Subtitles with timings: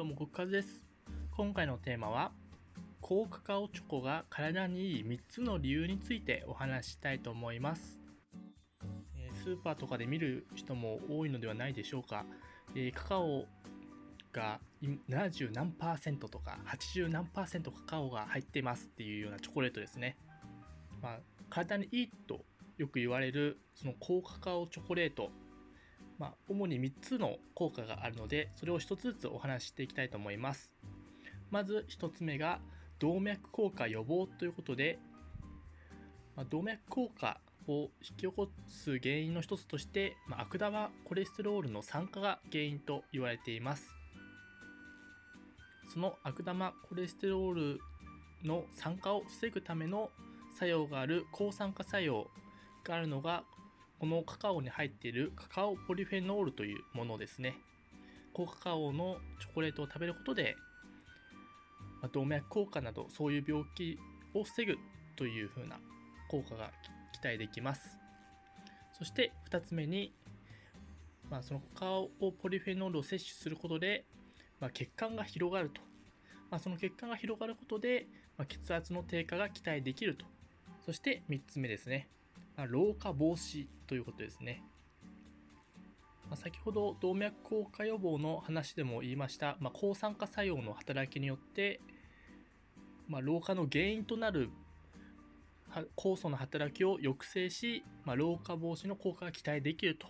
[0.00, 0.80] どうも、国和です。
[1.30, 2.32] 今回のテーマは、
[3.02, 8.00] 高カカオチョコが体にいい3つの理由についてお話ししたいと思います。
[9.44, 12.24] スーパーとかで見る人も多いのではないでしょうか。
[12.94, 13.44] カカオ
[14.32, 14.58] が
[15.10, 20.16] 70何パーセントとか80何パーセントカカオが入ってますっていうようなチョコレートですね。
[21.02, 21.18] まあ、
[21.50, 22.40] 体にいいと
[22.78, 25.30] よく言われるその高カカオチョコレート
[26.20, 30.70] まあ、主に3つの効果があるので、それを1つずつお話ししていきたいと思います。
[31.50, 32.60] まず1つ目が、
[32.98, 34.98] 動脈硬化予防ということで、
[36.36, 43.88] まあ、動脈硬化を引き起こす原因の一つとして、まあ、悪玉コレステロールの酸化が原因と言われています。
[45.88, 47.80] その悪玉コレステロール
[48.44, 50.10] の酸化を防ぐための
[50.58, 52.30] 作用がある抗酸化作用
[52.84, 53.42] があるのが
[54.00, 57.58] このカカオに入っているカカオポリフェノールというものですね。
[58.32, 60.56] 高カカオのチョコレートを食べることで、
[62.00, 63.98] まあ動脈硬化などそういう病気
[64.32, 64.78] を防ぐ
[65.16, 65.78] というふうな
[66.30, 66.70] 効果が
[67.12, 67.98] 期待できます。
[68.96, 70.14] そして2つ目に、
[71.30, 74.06] まあ、そのカカオポリフェノールを摂取することで、
[74.60, 75.82] まあ、血管が広がると。
[76.50, 78.06] まあ、その血管が広がることで、
[78.38, 80.24] ま、血圧の低下が期待できると。
[80.86, 82.08] そして3つ目ですね。
[82.60, 84.62] ま、老化防止ということですね。
[86.28, 91.80] まあ、先ほど動脈硬化予防の話でも言いました、まあ、抗酸化作用の働きによって、
[93.08, 94.50] まあ、老化の原因となる
[95.96, 100.06] 酵素の働きを抑制し、まあ、老化防止の効果が期待できると。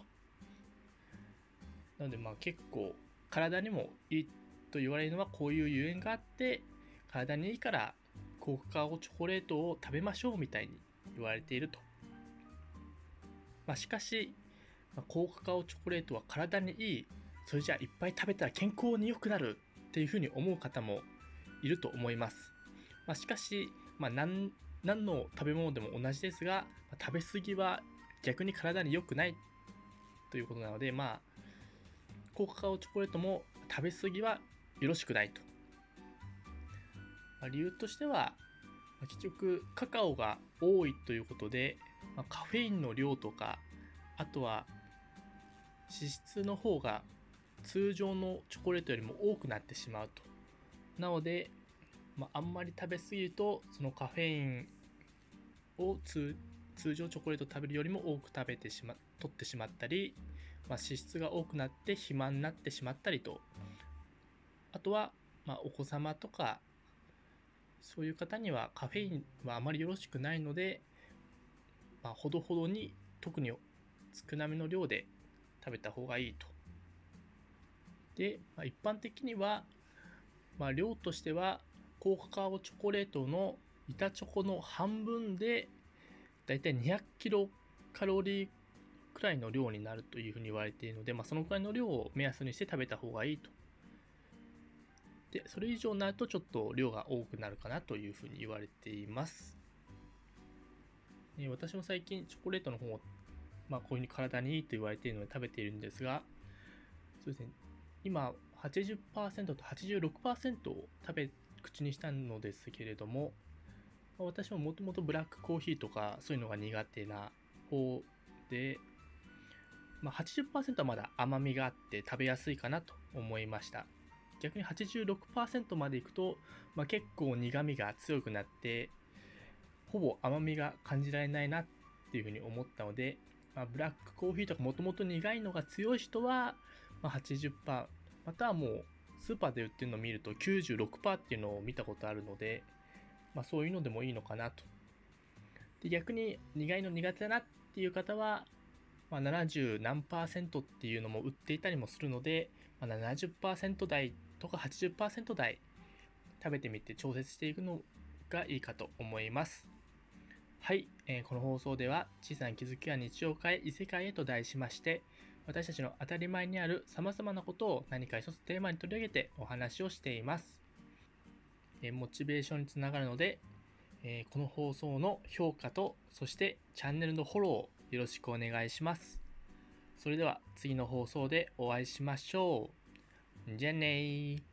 [1.99, 2.95] なのでまあ結構
[3.29, 4.29] 体にもいい
[4.73, 6.63] と言われるのはこういうゆえんがあって
[7.09, 7.95] 体にいいから
[8.41, 10.81] 高カカオチョコレートを食べましょうみたいに
[11.15, 11.79] 言われていると。
[13.71, 14.35] まあ、しかし、
[14.97, 17.07] まあ、高カカオチョコレートは体にいい、
[17.47, 19.59] それじゃあいっぱい食べたら健康に良くなる
[19.91, 21.03] っていうふうに思う方も
[21.63, 22.37] いると思います。
[23.07, 24.51] まあ、しかし、まあ何、
[24.83, 27.81] 何の食べ物でも同じですが、まあ食べ過ぎは
[28.25, 29.37] 逆に体に良くない
[30.33, 31.21] ということなので、まあ、
[32.35, 34.41] 高カカオチョコレートも食べ過ぎは
[34.81, 35.41] よろしくないと。
[37.41, 38.33] まあ、理由としては、
[39.07, 41.79] 結局カカオが多いということで、
[42.17, 43.59] まあ、カフェインの量とか
[44.19, 44.67] あとは
[45.91, 47.03] 脂質の方が
[47.63, 50.23] 通常のチョコレートよりも多くなってしまうと。
[50.99, 51.51] なので、
[52.17, 54.69] まあ、んまり食べ過ぎるとそのカフェイン
[55.79, 56.37] を通
[56.95, 60.15] 常チョコレート食べるよりも多く食べてしま取ってしまったり、
[60.69, 63.41] まあ、脂質が多くなって肥満になってしまったりと。
[64.73, 65.13] あとは、
[65.47, 66.61] まあ、お子様とか
[67.81, 70.83] そういう方にはカフェインはあまりよろしくないので、
[72.03, 75.07] まあ、ほどほどに特に少なめの量で
[75.65, 76.47] 食べた方がいいと。
[78.17, 79.65] で、まあ、一般的には、
[80.59, 81.61] まあ、量としては
[81.99, 83.57] 高カカオチョコレートの
[83.89, 85.69] 板チョコの半分で
[86.47, 87.49] だいたい200キロ
[87.93, 88.49] カロリー
[89.15, 93.51] くらいの量になるというふうに言われているので、まあ、そのくらいの量を目安にして食べた方がいいと。
[95.33, 99.59] で、それ以上になるとちょっと量が多くなるかなというふうに言われています。
[101.39, 103.01] え私も最近チョコレートの方を、
[103.69, 106.23] まあ、こういうふうに体にいいと言われているので食べているんですが、
[107.25, 107.49] そうですね、
[108.05, 108.33] 今
[108.63, 111.31] 80%と86%を食べ、
[111.63, 113.33] 口にしたのですけれども、
[114.19, 117.31] ま私ももともとブラックコーヒーとかそういうのが苦手な
[117.71, 118.03] 方
[118.51, 118.79] で、
[120.03, 123.87] まあ、80%はまだ甘みがあって食べやすいかなと思いました。
[124.41, 126.39] 逆に86%までいくと、
[126.75, 128.91] まあ、結構苦味が強くなって、
[129.89, 131.67] ほぼ甘みが感じられないなっ
[132.13, 133.19] ていうふうに思ったので、
[133.55, 136.55] まあ、ブラックコーヒーとかもともと苦いのが強い人は、
[137.03, 137.53] まあ、80%、
[138.27, 138.85] またはもう
[139.21, 142.63] スーパーで売ってるのを見ると96%っていうのを見たことあるので、
[143.35, 144.65] まあ、そういうのでもいいのかなと。
[145.83, 147.43] で逆に苦いの苦手だなっ
[147.75, 148.45] ていう方は、
[149.11, 155.59] まあ、70何パーセントっていうのも売っていたりもするので、まあ、70%台とか80%台
[156.43, 157.81] 食べてみて調節していくの
[158.29, 159.67] がいいかと思います。
[160.61, 165.03] はい、えーこの放送では小さな気づきは日常を変え異世界へと題しまして
[165.47, 170.57] 私たちの当たり前にある様々なことを何か一つテーマに取り上げてお話をしています。
[171.83, 173.41] えーモチベーションにつながるので、
[174.05, 179.19] えーこの放送の評価とそしてチャンネルのフォローよろしくお願いします。
[179.99, 182.71] それでは次の放送でお会いしましょ
[183.49, 183.57] う。
[183.57, 184.50] じゃあねー。